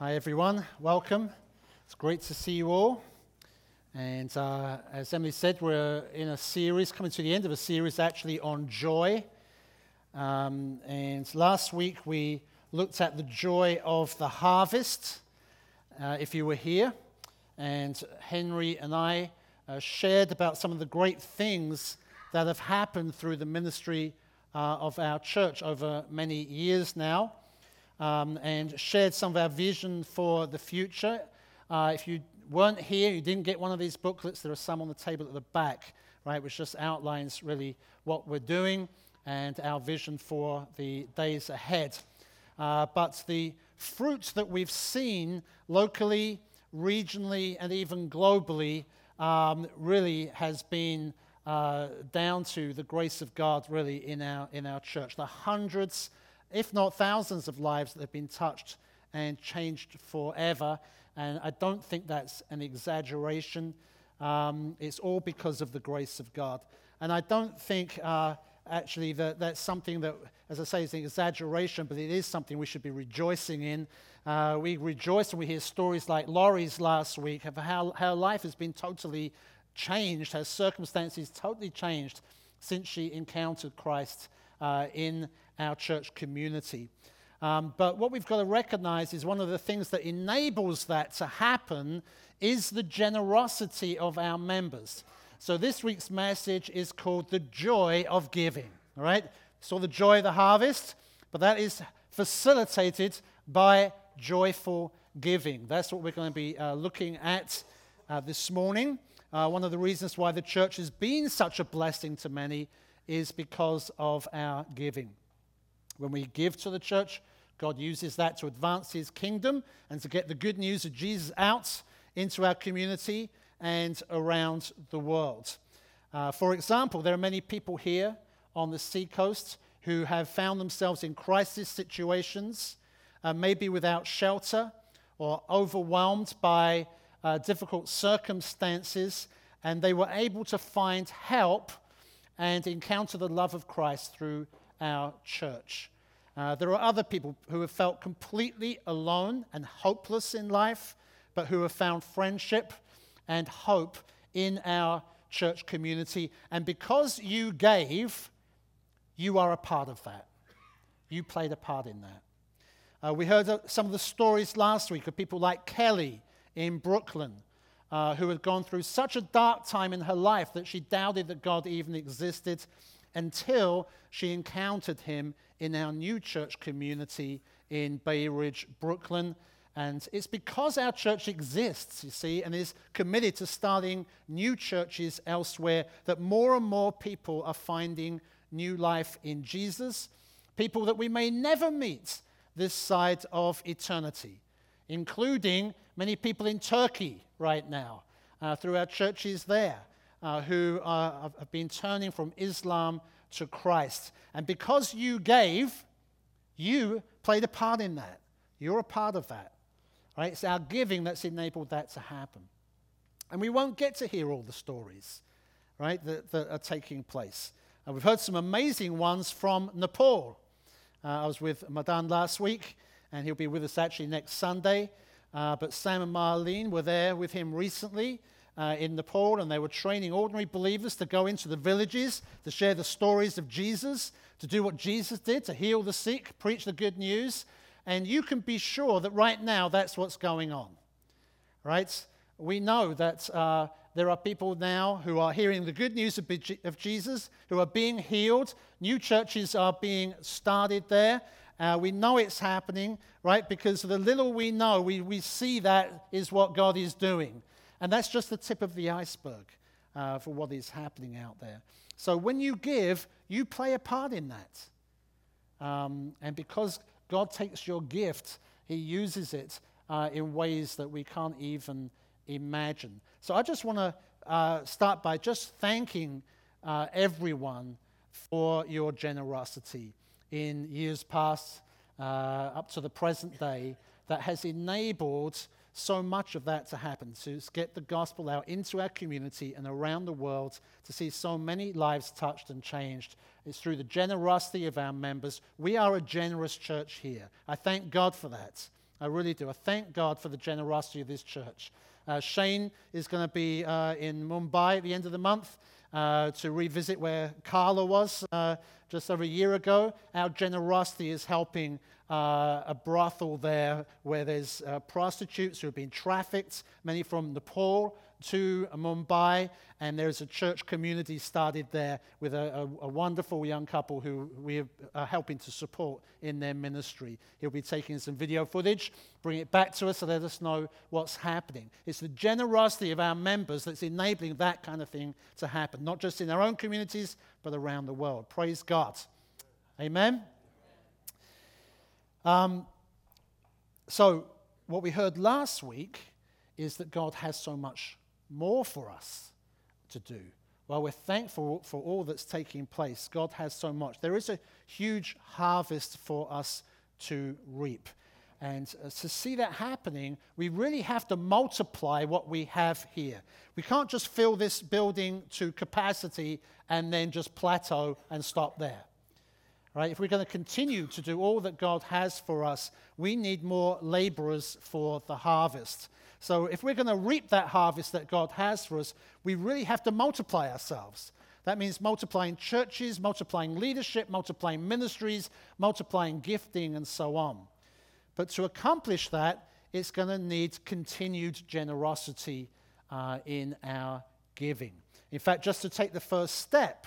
[0.00, 0.64] Hi, everyone.
[0.78, 1.28] Welcome.
[1.84, 3.02] It's great to see you all.
[3.96, 7.56] And uh, as Emily said, we're in a series, coming to the end of a
[7.56, 9.24] series actually on joy.
[10.14, 15.18] Um, and last week we looked at the joy of the harvest,
[16.00, 16.92] uh, if you were here.
[17.56, 19.32] And Henry and I
[19.68, 21.96] uh, shared about some of the great things
[22.32, 24.14] that have happened through the ministry
[24.54, 27.32] uh, of our church over many years now
[28.00, 31.20] um, and shared some of our vision for the future.
[31.70, 34.80] Uh, if you weren't here, you didn't get one of these booklets, there are some
[34.80, 38.88] on the table at the back, right, which just outlines really what we're doing
[39.26, 41.96] and our vision for the days ahead.
[42.58, 46.40] Uh, but the fruits that we've seen locally,
[46.74, 48.84] regionally, and even globally
[49.18, 51.12] um, really has been
[51.46, 55.16] uh, down to the grace of God, really, in our, in our church.
[55.16, 56.10] The hundreds
[56.50, 58.76] if not thousands of lives that have been touched
[59.12, 60.78] and changed forever.
[61.16, 63.74] And I don't think that's an exaggeration.
[64.20, 66.60] Um, it's all because of the grace of God.
[67.00, 68.34] And I don't think uh,
[68.70, 70.14] actually that that's something that,
[70.48, 73.86] as I say, is an exaggeration, but it is something we should be rejoicing in.
[74.26, 78.42] Uh, we rejoice when we hear stories like Laurie's last week of how her life
[78.42, 79.32] has been totally
[79.74, 82.20] changed, her circumstances totally changed
[82.60, 84.28] since she encountered Christ
[84.60, 85.28] uh, in
[85.58, 86.88] our church community.
[87.40, 91.12] Um, but what we've got to recognize is one of the things that enables that
[91.14, 92.02] to happen
[92.40, 95.04] is the generosity of our members.
[95.38, 98.70] So this week's message is called The Joy of Giving.
[98.96, 99.24] All right?
[99.60, 100.94] So the joy of the harvest,
[101.30, 105.66] but that is facilitated by joyful giving.
[105.66, 107.62] That's what we're going to be uh, looking at
[108.08, 108.98] uh, this morning.
[109.32, 112.68] Uh, one of the reasons why the church has been such a blessing to many
[113.08, 115.10] is because of our giving.
[115.96, 117.20] When we give to the church,
[117.58, 121.32] God uses that to advance his kingdom and to get the good news of Jesus
[121.36, 121.82] out
[122.14, 125.56] into our community and around the world.
[126.12, 128.16] Uh, for example, there are many people here
[128.54, 132.76] on the seacoast who have found themselves in crisis situations,
[133.24, 134.70] uh, maybe without shelter
[135.18, 136.86] or overwhelmed by
[137.24, 139.26] uh, difficult circumstances,
[139.64, 141.72] and they were able to find help
[142.38, 144.46] and encounter the love of Christ through
[144.80, 145.90] our church.
[146.36, 150.94] Uh, there are other people who have felt completely alone and hopeless in life,
[151.34, 152.72] but who have found friendship
[153.26, 153.98] and hope
[154.34, 156.30] in our church community.
[156.50, 158.30] And because you gave,
[159.16, 160.28] you are a part of that.
[161.08, 162.22] You played a part in that.
[163.02, 166.22] Uh, we heard some of the stories last week of people like Kelly
[166.54, 167.32] in Brooklyn,
[167.90, 171.28] uh, who had gone through such a dark time in her life that she doubted
[171.28, 172.64] that God even existed
[173.14, 177.40] until she encountered him in our new church community
[177.70, 179.34] in Bay Ridge, Brooklyn.
[179.74, 185.20] And it's because our church exists, you see, and is committed to starting new churches
[185.26, 188.20] elsewhere that more and more people are finding
[188.50, 190.08] new life in Jesus.
[190.56, 192.20] People that we may never meet
[192.56, 194.40] this side of eternity,
[194.88, 198.02] including many people in Turkey right now
[198.40, 199.78] uh, through our churches there
[200.22, 203.00] uh, who have been turning from Islam
[203.32, 204.12] to Christ.
[204.34, 205.84] And because you gave,
[206.56, 208.20] you played a part in that.
[208.58, 209.52] You're a part of that.
[210.16, 210.32] Right?
[210.32, 212.42] It's our giving that's enabled that to happen.
[213.30, 215.22] And we won't get to hear all the stories
[215.78, 217.52] right, that, that are taking place.
[217.86, 220.40] And we've heard some amazing ones from Nepal.
[221.04, 222.76] Uh, I was with Madan last week,
[223.12, 224.90] and he'll be with us actually next Sunday.
[225.34, 228.20] Uh, but Sam and Marlene were there with him recently
[228.56, 232.50] uh, in Nepal, and they were training ordinary believers to go into the villages to
[232.50, 236.64] share the stories of Jesus, to do what Jesus did, to heal the sick, preach
[236.64, 237.44] the good news.
[237.86, 240.68] And you can be sure that right now that's what's going on.
[241.62, 242.06] Right?
[242.36, 246.26] We know that uh, there are people now who are hearing the good news of,
[246.64, 248.54] of Jesus, who are being healed.
[248.80, 251.20] New churches are being started there.
[251.60, 253.48] Uh, we know it's happening, right?
[253.48, 257.42] Because the little we know, we, we see that is what God is doing.
[257.80, 259.46] And that's just the tip of the iceberg
[259.96, 261.62] uh, for what is happening out there.
[261.96, 265.64] So when you give, you play a part in that.
[265.64, 266.78] Um, and because
[267.08, 269.58] God takes your gift, He uses it
[269.90, 271.90] uh, in ways that we can't even
[272.28, 273.00] imagine.
[273.20, 273.94] So I just want to
[274.28, 276.22] uh, start by just thanking
[276.62, 277.76] uh, everyone
[278.10, 279.94] for your generosity
[280.30, 281.60] in years past
[281.98, 283.76] uh, up to the present day
[284.08, 285.38] that has enabled
[285.72, 289.66] so much of that to happen, to get the gospel out into our community and
[289.66, 293.14] around the world, to see so many lives touched and changed.
[293.46, 295.40] It's through the generosity of our members.
[295.56, 297.28] We are a generous church here.
[297.46, 298.68] I thank God for that.
[299.00, 299.48] I really do.
[299.48, 301.70] I thank God for the generosity of this church.
[302.08, 305.58] Uh, Shane is going to be uh, in Mumbai at the end of the month
[305.92, 308.56] uh, to revisit where Carla was uh,
[308.88, 309.92] just over a year ago.
[310.14, 311.78] Our generosity is helping
[312.10, 317.98] uh, a brothel there where there's uh, prostitutes who have been trafficked, many from Nepal
[318.24, 319.50] to Mumbai,
[319.80, 324.28] and there's a church community started there with a, a, a wonderful young couple who
[324.40, 327.18] we are helping to support in their ministry.
[327.40, 328.92] He'll be taking some video footage,
[329.22, 331.70] bring it back to us, to let us know what's happening.
[331.86, 336.00] It's the generosity of our members that's enabling that kind of thing to happen, not
[336.00, 338.28] just in our own communities, but around the world.
[338.28, 338.98] Praise God.
[339.80, 340.22] Amen.
[342.24, 342.66] Um,
[343.86, 344.26] so,
[344.66, 346.00] what we heard last week
[346.58, 347.96] is that God has so much
[348.30, 349.32] more for us
[349.90, 350.20] to do.
[350.66, 353.08] While we're thankful for all that's taking place.
[353.10, 354.00] God has so much.
[354.00, 356.62] There is a huge harvest for us
[357.00, 357.88] to reap.
[358.40, 363.22] And uh, to see that happening, we really have to multiply what we have here.
[363.56, 368.84] We can't just fill this building to capacity and then just plateau and stop there.
[369.74, 369.90] Right?
[369.90, 373.42] If we're going to continue to do all that God has for us, we need
[373.42, 375.88] more laborers for the harvest.
[376.20, 378.94] So if we're going to reap that harvest that God has for us,
[379.24, 381.12] we really have to multiply ourselves.
[381.44, 387.38] That means multiplying churches, multiplying leadership, multiplying ministries, multiplying gifting, and so on.
[388.16, 392.48] But to accomplish that, it's going to need continued generosity
[392.90, 394.02] uh, in our
[394.34, 394.72] giving.
[395.10, 396.86] In fact, just to take the first step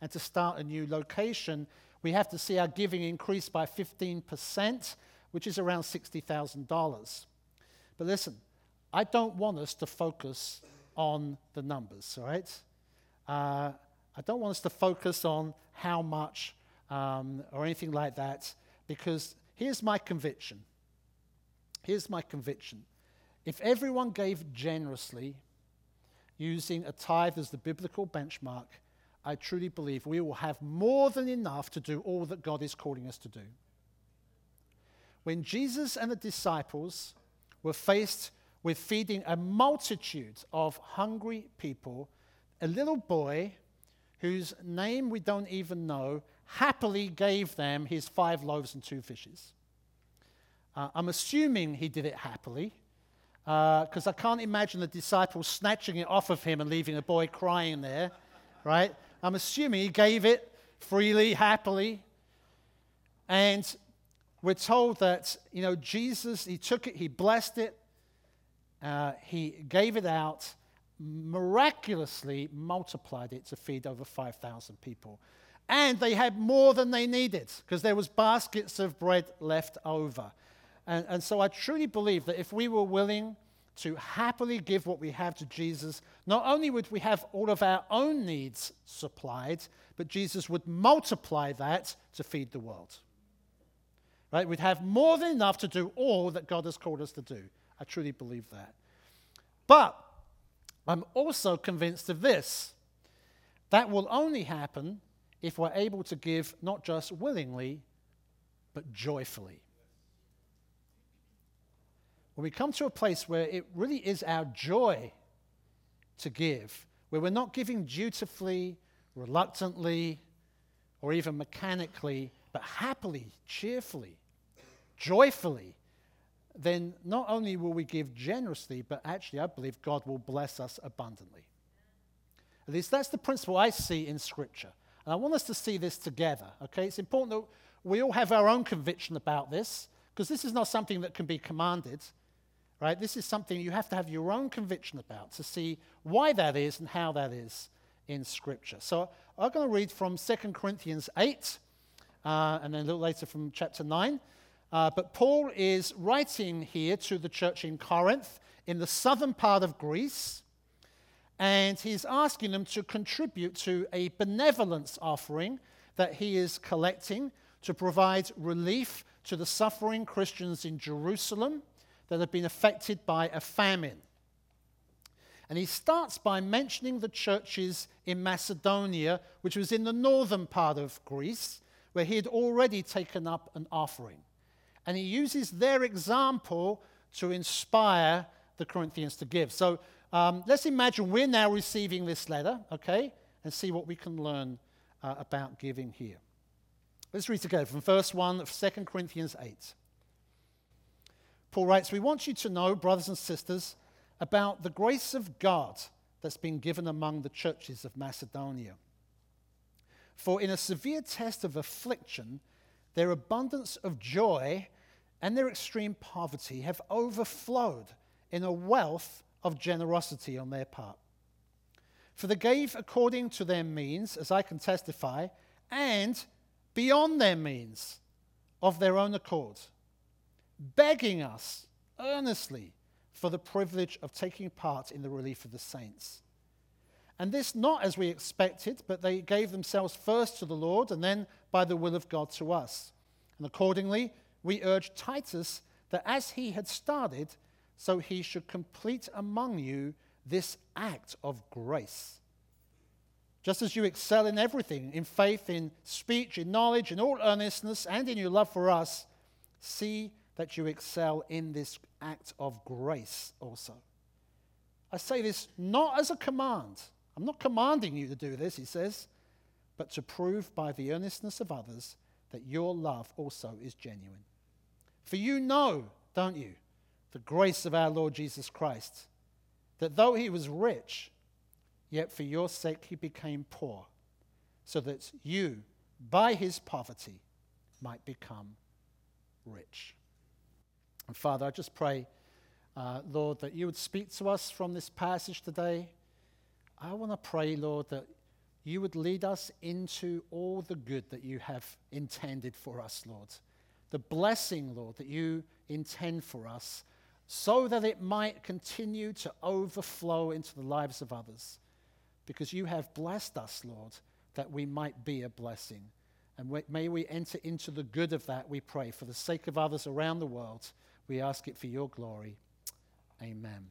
[0.00, 1.66] and to start a new location,
[2.02, 4.96] we have to see our giving increase by 15%,
[5.32, 7.26] which is around $60,000.
[7.98, 8.36] But listen,
[8.92, 10.60] I don't want us to focus
[10.96, 12.50] on the numbers, all right?
[13.26, 13.72] Uh,
[14.16, 16.54] I don't want us to focus on how much
[16.90, 18.54] um, or anything like that,
[18.86, 20.64] because here's my conviction.
[21.82, 22.84] Here's my conviction.
[23.44, 25.36] If everyone gave generously,
[26.38, 28.66] using a tithe as the biblical benchmark,
[29.24, 32.74] I truly believe we will have more than enough to do all that God is
[32.74, 33.42] calling us to do.
[35.24, 37.12] When Jesus and the disciples
[37.62, 38.30] were faced
[38.62, 42.08] with feeding a multitude of hungry people,
[42.60, 43.52] a little boy
[44.20, 49.52] whose name we don't even know happily gave them his five loaves and two fishes.
[50.74, 52.72] Uh, I'm assuming he did it happily
[53.44, 57.02] because uh, I can't imagine the disciples snatching it off of him and leaving a
[57.02, 58.10] boy crying there,
[58.62, 58.94] right?
[59.22, 62.02] I'm assuming he gave it freely, happily.
[63.28, 63.64] And
[64.42, 67.77] we're told that, you know, Jesus, he took it, he blessed it,
[68.82, 70.54] uh, he gave it out,
[70.98, 75.20] miraculously multiplied it to feed over 5,000 people.
[75.68, 80.32] And they had more than they needed because there was baskets of bread left over.
[80.86, 83.36] And, and so I truly believe that if we were willing
[83.76, 87.62] to happily give what we have to Jesus, not only would we have all of
[87.62, 89.62] our own needs supplied,
[89.96, 92.96] but Jesus would multiply that to feed the world.
[94.32, 94.48] Right?
[94.48, 97.44] We'd have more than enough to do all that God has called us to do.
[97.80, 98.74] I truly believe that.
[99.66, 99.96] But
[100.86, 102.74] I'm also convinced of this
[103.70, 105.00] that will only happen
[105.42, 107.82] if we're able to give not just willingly,
[108.72, 109.60] but joyfully.
[112.34, 115.12] When we come to a place where it really is our joy
[116.18, 118.78] to give, where we're not giving dutifully,
[119.14, 120.20] reluctantly,
[121.02, 124.16] or even mechanically, but happily, cheerfully,
[124.96, 125.74] joyfully,
[126.58, 130.80] then not only will we give generously, but actually, I believe God will bless us
[130.82, 131.42] abundantly.
[132.66, 134.72] At least that's the principle I see in Scripture.
[135.06, 136.86] And I want us to see this together, okay?
[136.86, 137.48] It's important that
[137.84, 141.26] we all have our own conviction about this, because this is not something that can
[141.26, 142.04] be commanded,
[142.80, 142.98] right?
[142.98, 146.56] This is something you have to have your own conviction about to see why that
[146.56, 147.70] is and how that is
[148.08, 148.78] in Scripture.
[148.80, 151.58] So I'm going to read from 2 Corinthians 8,
[152.24, 154.18] uh, and then a little later from chapter 9.
[154.72, 159.62] Uh, but Paul is writing here to the church in Corinth in the southern part
[159.62, 160.42] of Greece,
[161.38, 165.58] and he's asking them to contribute to a benevolence offering
[165.96, 167.32] that he is collecting
[167.62, 171.62] to provide relief to the suffering Christians in Jerusalem
[172.08, 173.98] that have been affected by a famine.
[175.48, 180.76] And he starts by mentioning the churches in Macedonia, which was in the northern part
[180.76, 181.60] of Greece,
[181.94, 184.18] where he had already taken up an offering.
[184.88, 186.82] And he uses their example
[187.18, 188.24] to inspire
[188.56, 189.52] the Corinthians to give.
[189.52, 189.80] So
[190.14, 193.12] um, let's imagine we're now receiving this letter, okay,
[193.44, 194.58] and see what we can learn
[195.02, 196.16] uh, about giving here.
[197.12, 199.74] Let's read together from verse 1 of 2 Corinthians 8.
[201.50, 203.76] Paul writes, We want you to know, brothers and sisters,
[204.20, 205.78] about the grace of God
[206.22, 208.76] that's been given among the churches of Macedonia.
[210.16, 212.40] For in a severe test of affliction,
[212.94, 214.68] their abundance of joy
[215.20, 217.86] and their extreme poverty have overflowed
[218.30, 220.98] in a wealth of generosity on their part.
[222.14, 225.28] For they gave according to their means, as I can testify,
[225.70, 226.22] and
[226.74, 227.98] beyond their means
[228.62, 229.60] of their own accord,
[230.58, 231.66] begging us
[232.00, 232.72] earnestly
[233.12, 236.22] for the privilege of taking part in the relief of the saints.
[237.18, 241.02] And this not as we expected, but they gave themselves first to the Lord and
[241.02, 242.92] then by the will of God to us.
[243.38, 244.12] And accordingly,
[244.48, 247.28] we urge Titus that as he had started,
[247.76, 249.92] so he should complete among you
[250.24, 252.14] this act of grace.
[253.42, 257.84] Just as you excel in everything, in faith, in speech, in knowledge, in all earnestness,
[257.84, 259.04] and in your love for us,
[259.60, 263.74] see that you excel in this act of grace also.
[264.90, 266.80] I say this not as a command
[267.18, 269.08] I'm not commanding you to do this, he says,
[269.76, 271.96] but to prove by the earnestness of others
[272.30, 274.22] that your love also is genuine.
[275.08, 276.50] For you know, don't you,
[277.12, 279.06] the grace of our Lord Jesus Christ,
[279.78, 281.10] that though he was rich,
[281.88, 283.86] yet for your sake he became poor,
[284.66, 285.62] so that you,
[286.10, 287.22] by his poverty,
[287.80, 288.48] might become
[289.46, 289.94] rich.
[291.06, 292.06] And Father, I just pray,
[292.76, 295.88] uh, Lord, that you would speak to us from this passage today.
[296.78, 298.04] I want to pray, Lord, that
[298.62, 303.30] you would lead us into all the good that you have intended for us, Lord.
[303.90, 306.84] The blessing, Lord, that you intend for us,
[307.26, 311.58] so that it might continue to overflow into the lives of others.
[312.26, 313.92] Because you have blessed us, Lord,
[314.34, 315.82] that we might be a blessing.
[316.36, 318.90] And may we enter into the good of that, we pray.
[318.90, 320.70] For the sake of others around the world,
[321.08, 322.36] we ask it for your glory.
[323.22, 323.66] Amen.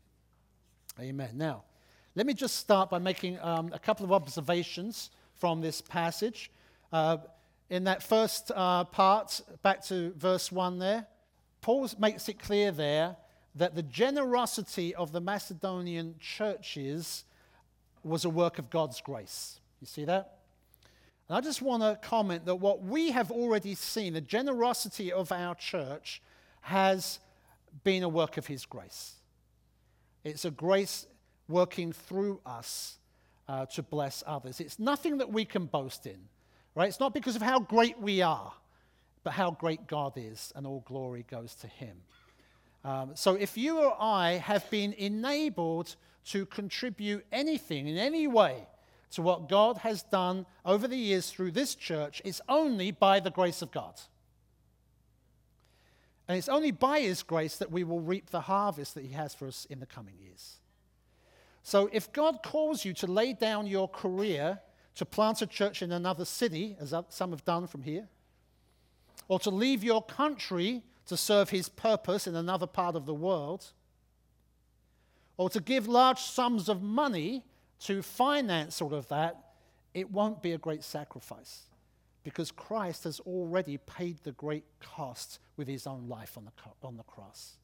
[0.99, 1.29] Amen.
[1.35, 1.63] Now,
[2.15, 6.51] let me just start by making um, a couple of observations from this passage.
[6.91, 7.17] Uh,
[7.69, 11.07] in that first uh, part, back to verse 1 there,
[11.61, 13.17] Paul makes it clear there
[13.55, 17.23] that the generosity of the Macedonian churches
[18.03, 19.59] was a work of God's grace.
[19.81, 20.37] You see that?
[21.27, 25.31] And I just want to comment that what we have already seen, the generosity of
[25.31, 26.21] our church,
[26.61, 27.19] has
[27.83, 29.15] been a work of His grace.
[30.23, 31.05] It's a grace
[31.47, 32.97] working through us
[33.47, 34.59] uh, to bless others.
[34.59, 36.19] It's nothing that we can boast in,
[36.77, 36.89] right?
[36.89, 38.53] It's not because of how great we are,
[39.23, 41.97] but how great God is, and all glory goes to Him.
[42.85, 48.67] Um, so if you or I have been enabled to contribute anything in any way
[49.11, 53.31] to what God has done over the years through this church, it's only by the
[53.31, 53.99] grace of God.
[56.27, 59.33] And it's only by His grace that we will reap the harvest that He has
[59.33, 60.57] for us in the coming years.
[61.63, 64.59] So if God calls you to lay down your career
[64.97, 68.07] to plant a church in another city, as some have done from here,
[69.27, 73.71] or to leave your country to serve his purpose in another part of the world,
[75.37, 77.43] or to give large sums of money
[77.79, 79.37] to finance all of that,
[79.93, 81.63] it won't be a great sacrifice
[82.23, 86.51] because Christ has already paid the great cost with his own life on the,
[86.85, 87.57] on the cross.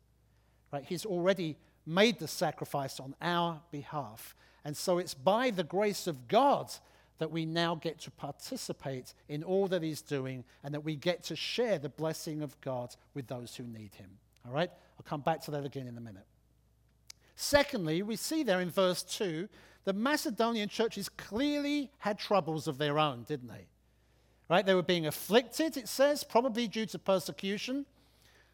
[0.71, 0.85] Right?
[0.87, 4.35] He's already made the sacrifice on our behalf.
[4.63, 6.71] And so it's by the grace of God
[7.20, 11.24] that we now get to participate in all that He's doing and that we get
[11.24, 14.10] to share the blessing of God with those who need Him.
[14.46, 14.70] All right?
[14.98, 16.25] I'll come back to that again in a minute.
[17.36, 19.48] Secondly, we see there in verse 2
[19.86, 23.67] the Macedonian churches clearly had troubles of their own, didn't they?
[24.50, 24.65] Right?
[24.65, 27.86] They were being afflicted, it says, probably due to persecution.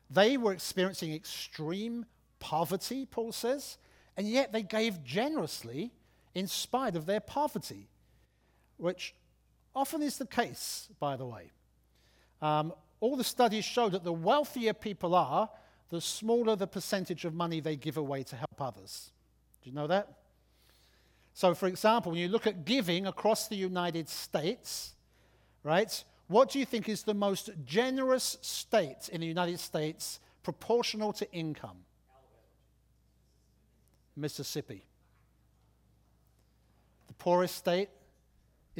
[0.10, 2.06] They were experiencing extreme
[2.40, 3.78] poverty, Paul says,
[4.18, 5.92] and yet they gave generously
[6.34, 7.90] in spite of their poverty,
[8.80, 9.14] which
[9.76, 11.52] often is the case, by the way.
[12.42, 15.50] Um, all the studies show that the wealthier people are,
[15.90, 19.12] the smaller the percentage of money they give away to help others.
[19.62, 20.14] Do you know that?
[21.34, 24.94] So, for example, when you look at giving across the United States,
[25.64, 31.14] right, what do you think is the most generous state in the United States proportional
[31.14, 31.78] to income?
[34.16, 34.86] Mississippi.
[37.08, 37.90] The poorest state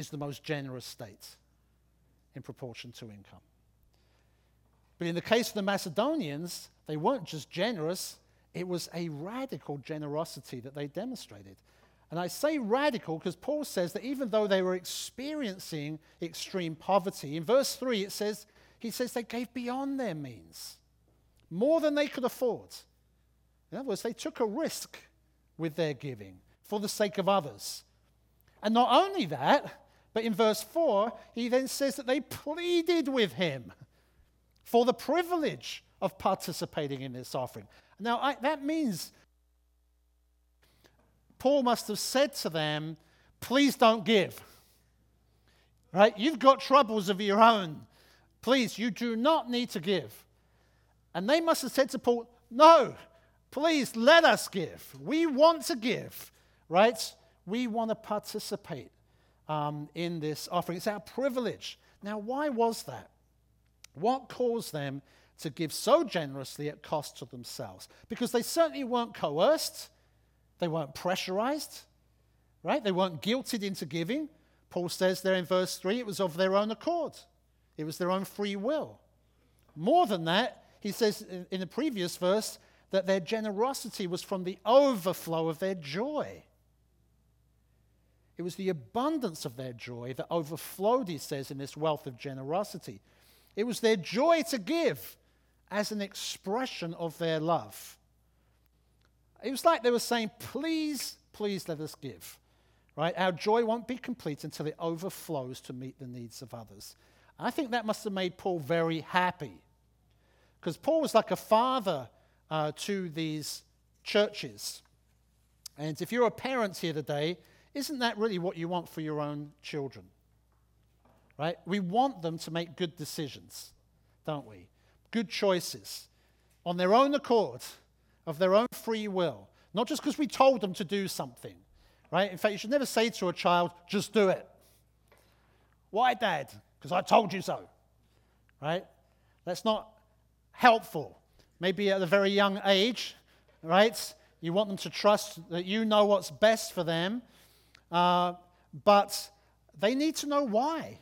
[0.00, 1.36] is the most generous state
[2.34, 3.44] in proportion to income.
[4.98, 8.16] But in the case of the Macedonians, they weren't just generous,
[8.52, 11.56] it was a radical generosity that they demonstrated.
[12.10, 17.36] And I say radical because Paul says that even though they were experiencing extreme poverty,
[17.36, 18.46] in verse 3 it says,
[18.80, 20.78] he says they gave beyond their means.
[21.50, 22.74] more than they could afford.
[23.70, 24.98] In other words, they took a risk
[25.58, 27.84] with their giving for the sake of others.
[28.62, 33.34] And not only that, but in verse 4, he then says that they pleaded with
[33.34, 33.72] him
[34.64, 37.66] for the privilege of participating in this offering.
[37.98, 39.12] Now, I, that means
[41.38, 42.96] Paul must have said to them,
[43.40, 44.38] Please don't give.
[45.92, 46.16] Right?
[46.18, 47.86] You've got troubles of your own.
[48.42, 50.24] Please, you do not need to give.
[51.14, 52.94] And they must have said to Paul, No,
[53.50, 54.94] please let us give.
[55.00, 56.30] We want to give.
[56.68, 56.98] Right?
[57.46, 58.90] We want to participate
[59.50, 60.76] um, in this offering.
[60.76, 61.76] It's our privilege.
[62.04, 63.10] Now, why was that?
[63.94, 65.02] What caused them
[65.40, 67.88] to give so generously at cost to themselves?
[68.08, 69.90] Because they certainly weren't coerced,
[70.60, 71.80] they weren't pressurized,
[72.62, 72.82] right?
[72.82, 74.28] They weren't guilted into giving.
[74.70, 77.18] Paul says there in verse 3 it was of their own accord,
[77.76, 79.00] it was their own free will.
[79.74, 82.60] More than that, he says in the previous verse
[82.92, 86.44] that their generosity was from the overflow of their joy.
[88.40, 92.16] It was the abundance of their joy that overflowed, he says, in this wealth of
[92.16, 93.02] generosity.
[93.54, 95.18] It was their joy to give
[95.70, 97.98] as an expression of their love.
[99.44, 102.38] It was like they were saying, Please, please let us give.
[102.96, 103.12] Right?
[103.18, 106.96] Our joy won't be complete until it overflows to meet the needs of others.
[107.38, 109.60] I think that must have made Paul very happy.
[110.58, 112.08] Because Paul was like a father
[112.50, 113.64] uh, to these
[114.02, 114.80] churches.
[115.76, 117.36] And if you're a parent here today,
[117.74, 120.04] isn't that really what you want for your own children?
[121.38, 121.56] Right?
[121.64, 123.72] We want them to make good decisions,
[124.26, 124.68] don't we?
[125.10, 126.08] Good choices
[126.66, 127.62] on their own accord,
[128.26, 131.54] of their own free will, not just because we told them to do something.
[132.10, 132.30] Right?
[132.30, 134.46] In fact, you should never say to a child, just do it.
[135.90, 136.52] Why, Dad?
[136.78, 137.68] Because I told you so.
[138.60, 138.84] Right?
[139.44, 139.88] That's not
[140.52, 141.18] helpful.
[141.60, 143.14] Maybe at a very young age,
[143.62, 144.14] right?
[144.40, 147.22] You want them to trust that you know what's best for them
[147.90, 148.34] uh,
[148.84, 149.30] but
[149.78, 150.98] they need to know why.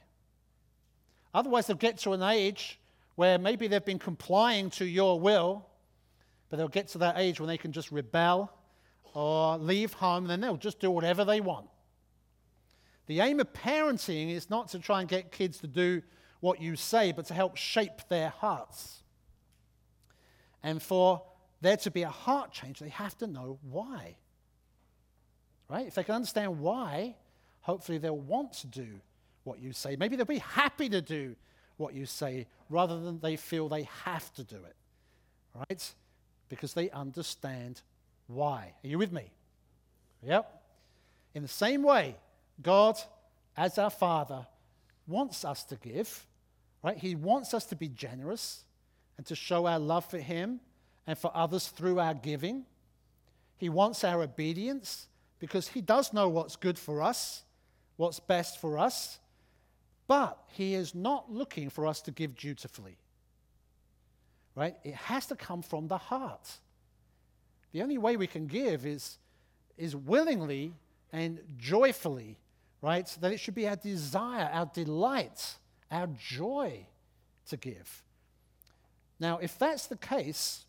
[1.35, 2.79] Otherwise, they'll get to an age
[3.17, 5.67] where maybe they've been complying to your will,
[6.49, 8.51] but they'll get to that age when they can just rebel
[9.15, 11.67] or leave home, and then they'll just do whatever they want.
[13.07, 16.03] The aim of parenting is not to try and get kids to do
[16.41, 19.03] what you say, but to help shape their hearts.
[20.63, 21.23] And for
[21.61, 24.17] there to be a heart change, they have to know why.
[25.69, 25.87] Right?
[25.87, 27.17] If they can understand why,
[27.61, 28.87] hopefully they'll want to do
[29.45, 29.97] what you say.
[29.97, 31.37] Maybe they'll be happy to do
[31.77, 34.77] what you say rather than they feel they have to do it.
[35.55, 35.95] Right?
[36.49, 37.83] Because they understand
[38.27, 38.73] why.
[38.83, 39.31] Are you with me?
[40.23, 40.63] Yep.
[41.35, 42.17] In the same way,
[42.63, 42.99] God,
[43.57, 44.47] as our Father,
[45.07, 46.27] wants us to give,
[46.83, 46.97] right?
[46.97, 48.65] He wants us to be generous
[49.17, 50.61] and to show our love for Him
[51.07, 52.65] and for others through our giving.
[53.57, 57.43] He wants our obedience because He does know what's good for us,
[57.97, 59.19] what's best for us,
[60.07, 62.97] but He is not looking for us to give dutifully.
[64.55, 64.77] Right?
[64.83, 66.59] It has to come from the heart.
[67.73, 69.19] The only way we can give is,
[69.77, 70.73] is willingly
[71.13, 72.39] and joyfully,
[72.83, 73.09] right?
[73.09, 75.57] So that it should be our desire, our delight,
[75.91, 76.87] our joy
[77.49, 78.03] to give.
[79.21, 80.65] Now, if that's the case,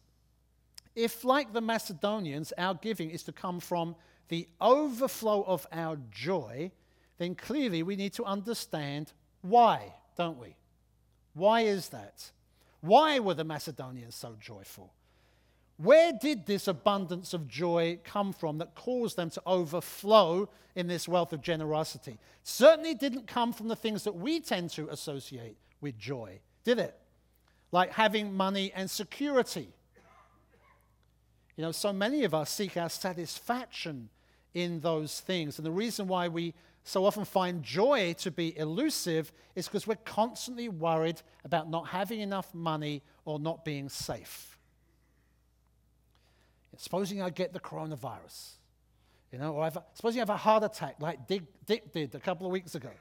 [0.96, 3.96] if, like the Macedonians, our giving is to come from
[4.30, 6.72] the overflow of our joy,
[7.18, 9.12] then clearly we need to understand
[9.42, 10.56] why, don't we?
[11.34, 12.32] Why is that?
[12.82, 14.94] Why were the Macedonians so joyful?
[15.78, 21.08] Where did this abundance of joy come from that caused them to overflow in this
[21.08, 22.18] wealth of generosity?
[22.44, 26.98] Certainly didn't come from the things that we tend to associate with joy, did it?
[27.72, 29.70] Like having money and security.
[31.56, 34.10] You know, so many of us seek our satisfaction
[34.54, 35.58] in those things.
[35.58, 39.96] And the reason why we so often find joy to be elusive is because we're
[39.96, 44.58] constantly worried about not having enough money or not being safe.
[46.78, 48.54] Supposing I get the coronavirus,
[49.34, 52.48] you know, or supposing I have a heart attack like Dick, Dick did a couple
[52.48, 52.92] of weeks ago.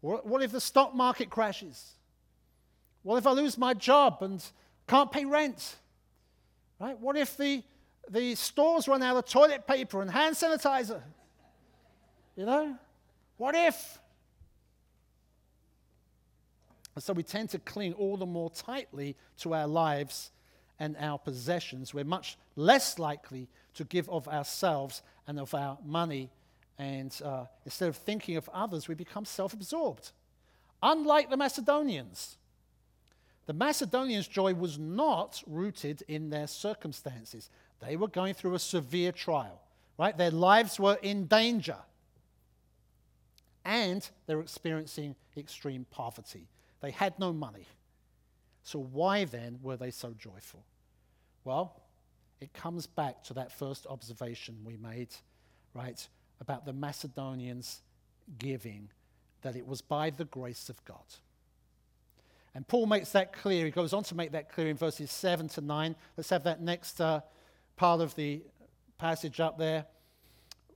[0.00, 1.92] What if the stock market crashes?
[3.04, 4.44] What if I lose my job and
[4.86, 5.76] can't pay rent?
[6.78, 6.98] Right?
[6.98, 7.62] What if the
[8.10, 11.02] the stores run out of toilet paper and hand sanitizer.
[12.36, 12.76] You know?
[13.36, 13.98] What if?
[16.94, 20.30] And so we tend to cling all the more tightly to our lives
[20.78, 21.92] and our possessions.
[21.92, 26.30] We're much less likely to give of ourselves and of our money.
[26.78, 30.12] And uh, instead of thinking of others, we become self absorbed.
[30.82, 32.36] Unlike the Macedonians,
[33.46, 37.50] The Macedonians' joy was not rooted in their circumstances.
[37.86, 39.60] They were going through a severe trial,
[39.98, 40.16] right?
[40.16, 41.78] Their lives were in danger.
[43.64, 46.48] And they were experiencing extreme poverty.
[46.80, 47.66] They had no money.
[48.62, 50.64] So, why then were they so joyful?
[51.44, 51.82] Well,
[52.40, 55.08] it comes back to that first observation we made,
[55.74, 56.06] right,
[56.40, 57.80] about the Macedonians
[58.38, 58.88] giving,
[59.42, 61.04] that it was by the grace of God.
[62.54, 63.64] And Paul makes that clear.
[63.64, 65.96] He goes on to make that clear in verses 7 to 9.
[66.16, 67.20] Let's have that next uh,
[67.76, 68.42] part of the
[68.98, 69.86] passage up there,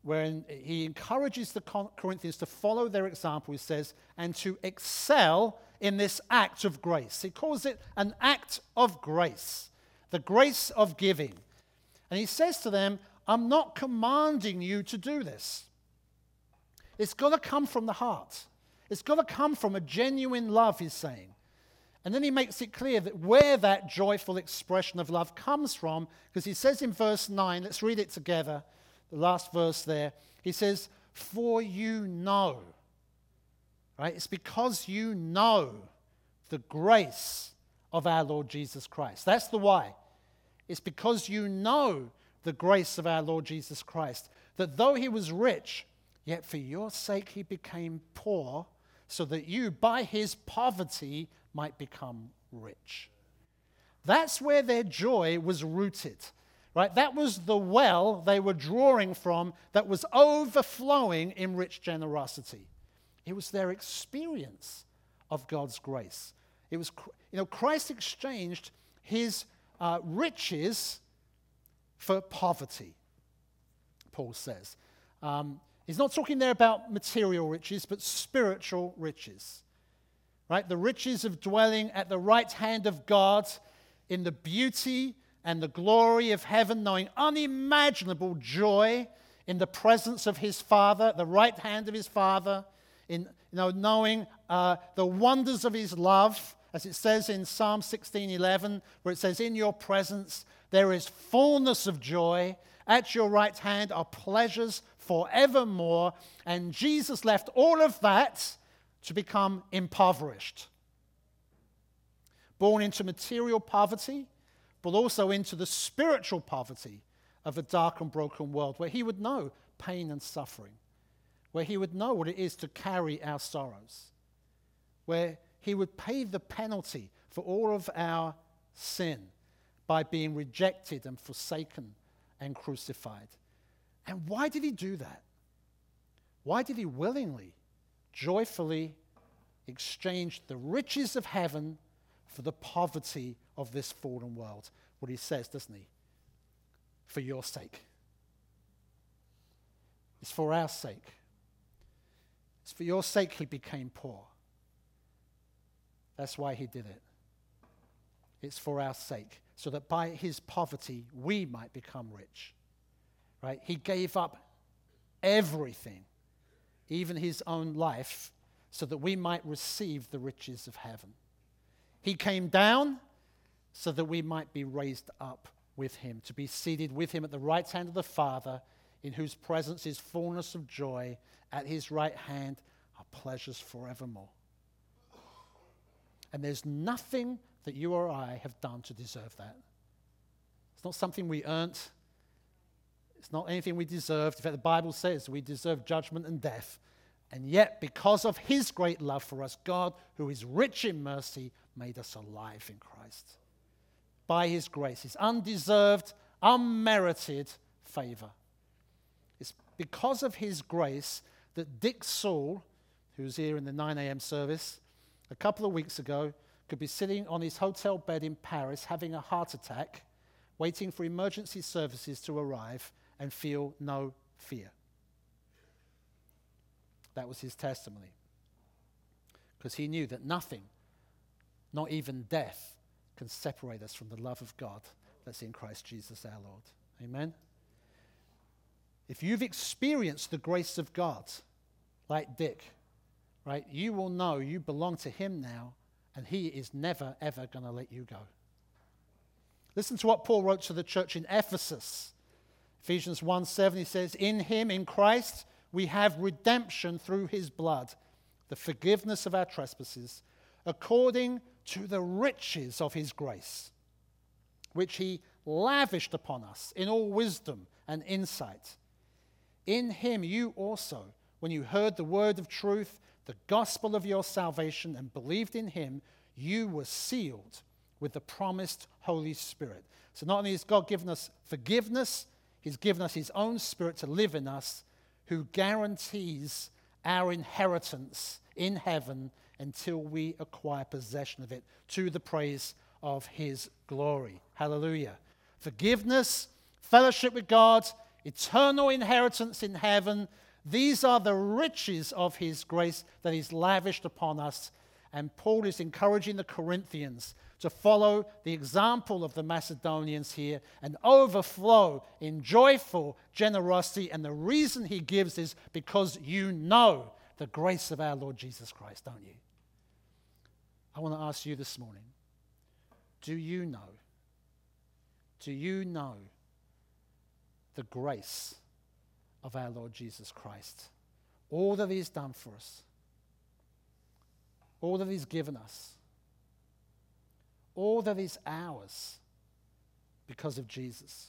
[0.02, 1.60] where he encourages the
[1.96, 7.22] Corinthians to follow their example, he says, and to excel in this act of grace.
[7.22, 9.70] He calls it an act of grace,
[10.10, 11.34] the grace of giving.
[12.10, 15.64] And he says to them, I'm not commanding you to do this.
[16.96, 18.46] It's got to come from the heart.
[18.90, 21.34] It's got to come from a genuine love, he's saying.
[22.04, 26.08] And then he makes it clear that where that joyful expression of love comes from,
[26.30, 28.62] because he says in verse 9, let's read it together,
[29.10, 30.12] the last verse there.
[30.42, 32.60] He says, For you know.
[33.98, 34.14] Right?
[34.14, 35.74] It's because you know
[36.50, 37.50] the grace
[37.92, 39.26] of our Lord Jesus Christ.
[39.26, 39.94] That's the why.
[40.68, 42.10] It's because you know
[42.44, 45.86] the grace of our Lord Jesus Christ, that though he was rich,
[46.24, 48.66] yet for your sake he became poor,
[49.08, 53.10] so that you, by his poverty, might become rich.
[54.04, 56.18] That's where their joy was rooted.
[56.74, 56.94] Right?
[56.94, 62.68] That was the well they were drawing from that was overflowing in rich generosity.
[63.26, 64.84] It was their experience
[65.30, 66.32] of God's grace.
[66.70, 66.92] It was,
[67.32, 68.70] you know, Christ exchanged
[69.02, 69.44] his
[69.80, 71.00] uh, riches
[71.96, 72.94] for poverty,
[74.12, 74.76] Paul says.
[75.22, 79.62] Um, he's not talking there about material riches, but spiritual riches.
[80.48, 80.68] Right?
[80.68, 83.46] The riches of dwelling at the right hand of God
[84.08, 89.08] in the beauty and the glory of heaven, knowing unimaginable joy
[89.46, 92.64] in the presence of his Father, the right hand of his Father,
[93.08, 97.80] in you know, knowing uh, the wonders of his love, as it says in Psalm
[97.80, 102.56] 16:11, where it says, "In your presence there is fullness of joy.
[102.86, 106.12] At your right hand are pleasures forevermore."
[106.44, 108.56] And Jesus left all of that
[109.04, 110.68] to become impoverished.
[112.58, 114.26] Born into material poverty,
[114.82, 117.02] but also into the spiritual poverty
[117.44, 120.72] of a dark and broken world where he would know pain and suffering,
[121.52, 124.06] where he would know what it is to carry our sorrows,
[125.06, 128.34] where he would pay the penalty for all of our
[128.74, 129.28] sin
[129.86, 131.94] by being rejected and forsaken
[132.40, 133.28] and crucified.
[134.06, 135.22] And why did he do that?
[136.44, 137.52] Why did he willingly,
[138.18, 138.94] joyfully
[139.68, 141.78] exchange the riches of heaven
[142.26, 144.70] for the poverty of this fallen world?
[144.98, 145.86] What he says, doesn't he?
[147.06, 147.84] For your sake.
[150.20, 151.04] It's for our sake.
[152.64, 154.24] It's for your sake he became poor.
[156.16, 157.00] That's why he did it.
[158.42, 162.52] It's for our sake, so that by his poverty we might become rich.
[163.42, 163.60] Right?
[163.62, 164.50] He gave up
[165.22, 166.04] everything,
[166.88, 168.32] even his own life,
[168.70, 171.14] so that we might receive the riches of heaven.
[172.02, 172.98] He came down
[173.72, 177.30] so that we might be raised up with him, to be seated with him at
[177.30, 178.60] the right hand of the Father,
[179.02, 181.16] in whose presence is fullness of joy.
[181.52, 182.60] At his right hand
[182.98, 184.28] are pleasures forevermore.
[186.32, 189.56] And there's nothing that you or I have done to deserve that.
[190.74, 191.78] It's not something we earned.
[193.18, 194.38] It's not anything we deserved.
[194.38, 196.78] In fact, the Bible says we deserve judgment and death.
[197.30, 201.52] And yet, because of his great love for us, God, who is rich in mercy,
[201.76, 203.36] made us alive in Christ.
[204.26, 207.50] By his grace, his undeserved, unmerited
[207.84, 208.30] favor.
[209.40, 211.22] It's because of his grace
[211.54, 212.64] that Dick Saul,
[213.16, 214.20] who's here in the 9 a.m.
[214.20, 214.80] service,
[215.30, 216.32] a couple of weeks ago
[216.68, 220.02] could be sitting on his hotel bed in Paris having a heart attack,
[220.58, 224.70] waiting for emergency services to arrive and feel no fear.
[227.14, 228.12] That was his testimony.
[229.58, 230.62] Because he knew that nothing,
[231.72, 232.76] not even death,
[233.16, 234.82] can separate us from the love of God
[235.24, 236.62] that's in Christ Jesus our Lord.
[237.02, 237.34] Amen?
[239.08, 241.24] If you've experienced the grace of God,
[242.08, 242.72] like Dick,
[243.44, 245.74] right, you will know you belong to Him now,
[246.14, 248.18] and He is never, ever going to let you go.
[249.74, 252.12] Listen to what Paul wrote to the church in Ephesus.
[252.82, 257.94] Ephesians 1 7, he says, In Him, in Christ, we have redemption through His blood,
[258.48, 260.22] the forgiveness of our trespasses,
[260.64, 263.70] according to the riches of his grace,
[264.72, 268.76] which he lavished upon us in all wisdom and insight.
[269.66, 274.24] In him you also, when you heard the word of truth, the gospel of your
[274.24, 276.00] salvation, and believed in him,
[276.34, 277.62] you were sealed
[278.00, 279.84] with the promised Holy Spirit.
[280.14, 282.26] So not only has God given us forgiveness,
[282.68, 284.84] he's given us his own spirit to live in us,
[285.28, 286.68] who guarantees
[287.02, 293.70] our inheritance in heaven until we acquire possession of it to the praise of his
[293.86, 294.42] glory.
[294.52, 295.16] Hallelujah.
[295.58, 296.48] Forgiveness,
[296.82, 297.86] fellowship with God,
[298.26, 300.28] eternal inheritance in heaven.
[300.66, 304.72] These are the riches of his grace that he's lavished upon us.
[305.10, 310.96] And Paul is encouraging the Corinthians to follow the example of the Macedonians here and
[311.02, 314.10] overflow in joyful generosity.
[314.10, 318.72] And the reason he gives is because you know the grace of our Lord Jesus
[318.72, 319.34] Christ, don't you?
[320.94, 322.02] I want to ask you this morning
[323.22, 323.90] do you know?
[325.40, 326.14] Do you know
[327.74, 328.54] the grace
[329.42, 330.84] of our Lord Jesus Christ?
[331.50, 332.82] All that He's done for us,
[334.80, 335.92] all that He's given us,
[337.78, 339.18] all that is ours
[340.26, 341.28] because of Jesus.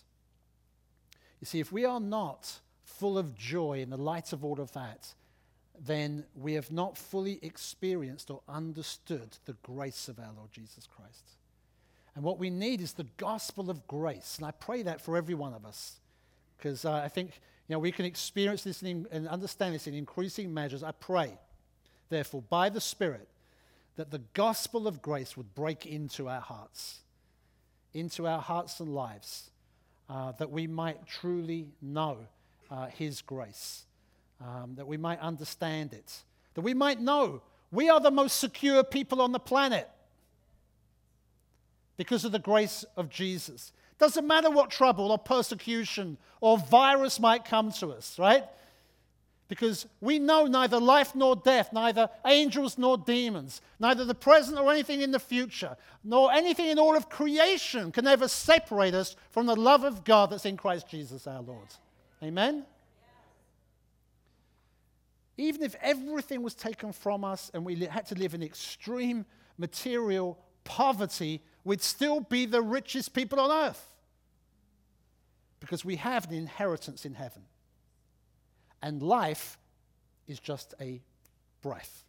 [1.40, 4.72] You see, if we are not full of joy in the light of all of
[4.74, 5.14] that,
[5.80, 11.38] then we have not fully experienced or understood the grace of our Lord Jesus Christ.
[12.16, 14.38] And what we need is the gospel of grace.
[14.38, 16.00] And I pray that for every one of us.
[16.58, 20.52] Because uh, I think you know, we can experience this and understand this in increasing
[20.52, 20.82] measures.
[20.82, 21.32] I pray,
[22.10, 23.30] therefore, by the Spirit,
[24.00, 27.00] that the gospel of grace would break into our hearts,
[27.94, 29.52] into our hearts and lives,
[30.10, 32.20] uh, that we might truly know
[32.72, 33.84] uh, His grace
[34.40, 36.22] um, that we might understand it,
[36.54, 37.42] that we might know
[37.74, 39.90] we are the most secure people on the planet
[41.98, 43.74] because of the grace of Jesus.
[43.98, 48.46] Doesn't matter what trouble or persecution or virus might come to us, right?
[49.50, 54.72] Because we know neither life nor death, neither angels nor demons, neither the present or
[54.72, 59.48] anything in the future, nor anything in all of creation can ever separate us from
[59.48, 61.68] the love of God that's in Christ Jesus our Lord.
[62.24, 62.66] Amen?
[65.40, 69.26] even if everything was taken from us and we had to live in extreme
[69.58, 73.86] material poverty, we'd still be the richest people on earth.
[75.62, 77.44] Because we have an inheritance in heaven.
[78.82, 79.58] And life
[80.28, 81.02] is just a
[81.62, 82.04] breath.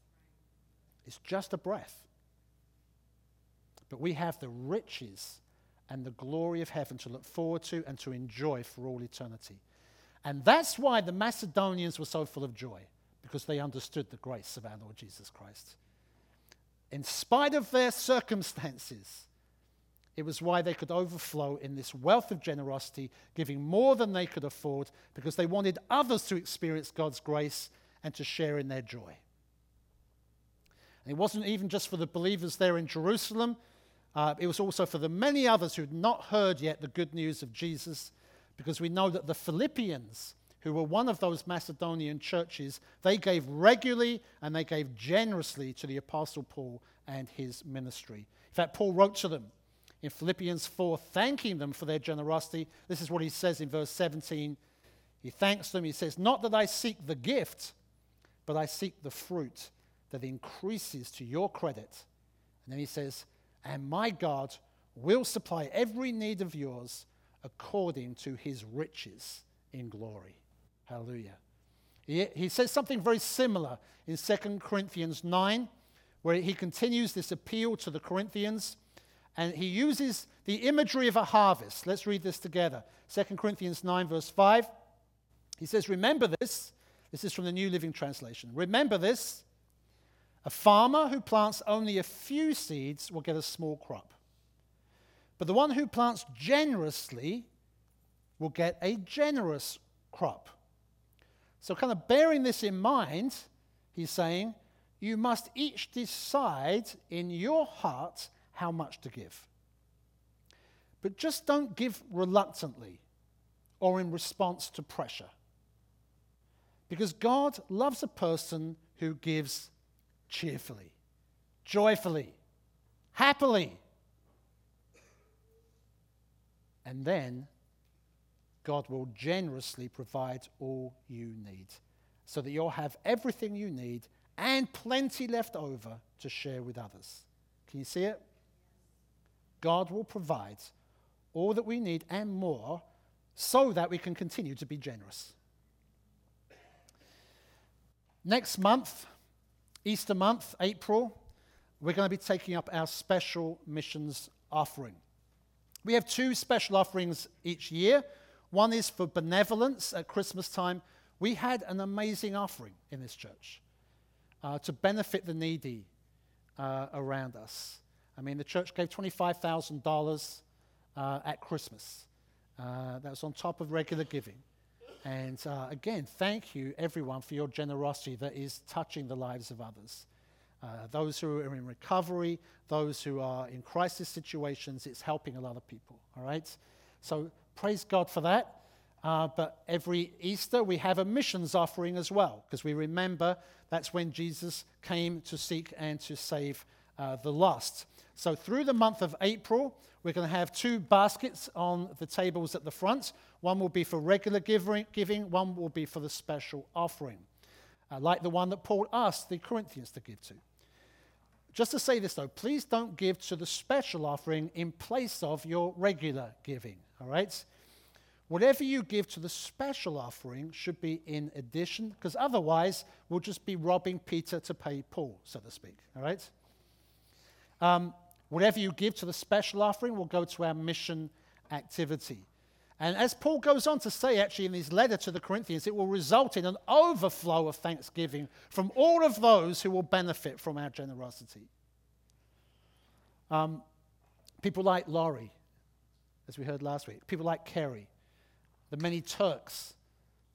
[1.06, 1.96] It's just a breath.
[3.88, 5.38] But we have the riches
[5.88, 9.56] and the glory of heaven to look forward to and to enjoy for all eternity.
[10.24, 12.80] And that's why the Macedonians were so full of joy
[13.22, 15.74] because they understood the grace of our Lord Jesus Christ.
[16.92, 19.26] In spite of their circumstances,
[20.16, 24.26] it was why they could overflow in this wealth of generosity, giving more than they
[24.26, 27.70] could afford, because they wanted others to experience God's grace
[28.02, 29.16] and to share in their joy.
[31.04, 33.56] And it wasn't even just for the believers there in Jerusalem,
[34.14, 37.14] uh, it was also for the many others who had not heard yet the good
[37.14, 38.12] news of Jesus,
[38.56, 43.46] because we know that the Philippians who were one of those Macedonian churches, they gave
[43.48, 48.26] regularly and they gave generously to the Apostle Paul and his ministry.
[48.48, 49.46] In fact, Paul wrote to them
[50.02, 52.66] in Philippians 4, thanking them for their generosity.
[52.88, 54.56] This is what he says in verse 17.
[55.22, 55.84] He thanks them.
[55.84, 57.72] He says, Not that I seek the gift,
[58.46, 59.70] but I seek the fruit
[60.10, 62.04] that increases to your credit.
[62.64, 63.26] And then he says,
[63.64, 64.54] And my God
[64.94, 67.06] will supply every need of yours
[67.44, 70.36] according to his riches in glory.
[70.84, 71.36] Hallelujah.
[72.06, 75.68] He, he says something very similar in 2 Corinthians 9,
[76.22, 78.76] where he continues this appeal to the Corinthians,
[79.36, 81.86] and he uses the imagery of a harvest.
[81.86, 82.82] Let's read this together.
[83.12, 84.66] 2 Corinthians 9, verse 5.
[85.58, 86.72] He says, Remember this.
[87.10, 88.50] This is from the New Living Translation.
[88.54, 89.42] Remember this.
[90.44, 94.14] A farmer who plants only a few seeds will get a small crop.
[95.38, 97.44] But the one who plants generously
[98.38, 99.78] will get a generous
[100.12, 100.48] crop.
[101.60, 103.34] So, kind of bearing this in mind,
[103.92, 104.54] he's saying,
[104.98, 108.28] you must each decide in your heart
[108.60, 109.48] how much to give.
[111.00, 113.00] But just don't give reluctantly
[113.80, 115.30] or in response to pressure.
[116.90, 119.70] Because God loves a person who gives
[120.28, 120.92] cheerfully,
[121.64, 122.34] joyfully,
[123.12, 123.78] happily.
[126.84, 127.46] And then
[128.62, 131.68] God will generously provide all you need
[132.26, 137.22] so that you'll have everything you need and plenty left over to share with others.
[137.70, 138.20] Can you see it?
[139.60, 140.58] God will provide
[141.32, 142.82] all that we need and more
[143.34, 145.32] so that we can continue to be generous.
[148.24, 149.06] Next month,
[149.84, 151.18] Easter month, April,
[151.80, 154.94] we're going to be taking up our special missions offering.
[155.84, 158.04] We have two special offerings each year.
[158.50, 160.82] One is for benevolence at Christmas time.
[161.18, 163.62] We had an amazing offering in this church
[164.42, 165.86] uh, to benefit the needy
[166.58, 167.78] uh, around us.
[168.18, 170.40] I mean, the church gave $25,000
[170.96, 172.06] uh, at Christmas.
[172.58, 174.36] Uh, that was on top of regular giving.
[175.04, 179.60] And uh, again, thank you, everyone, for your generosity that is touching the lives of
[179.60, 180.06] others.
[180.62, 185.40] Uh, those who are in recovery, those who are in crisis situations, it's helping a
[185.40, 186.54] lot of people, all right?
[187.00, 188.56] So praise God for that.
[189.02, 193.38] Uh, but every Easter we have a missions offering as well, because we remember
[193.70, 196.66] that's when Jesus came to seek and to save
[196.98, 197.86] uh, the lost.
[198.20, 202.54] So through the month of April, we're going to have two baskets on the tables
[202.54, 203.14] at the front.
[203.40, 207.16] One will be for regular giving, one will be for the special offering,
[207.90, 210.34] uh, like the one that Paul asked the Corinthians to give to.
[211.54, 215.46] Just to say this though, please don't give to the special offering in place of
[215.46, 217.42] your regular giving, all right?
[218.28, 223.46] Whatever you give to the special offering should be in addition, because otherwise we'll just
[223.46, 226.28] be robbing Peter to pay Paul, so to speak, all right?
[227.62, 227.94] Um,
[228.30, 231.10] whatever you give to the special offering will go to our mission
[231.50, 232.26] activity.
[232.78, 235.76] And as Paul goes on to say, actually, in his letter to the Corinthians, it
[235.76, 240.56] will result in an overflow of thanksgiving from all of those who will benefit from
[240.56, 241.50] our generosity.
[243.30, 243.62] Um,
[244.40, 245.30] people like Laurie,
[246.26, 247.86] as we heard last week, people like Kerry,
[248.70, 249.74] the many Turks,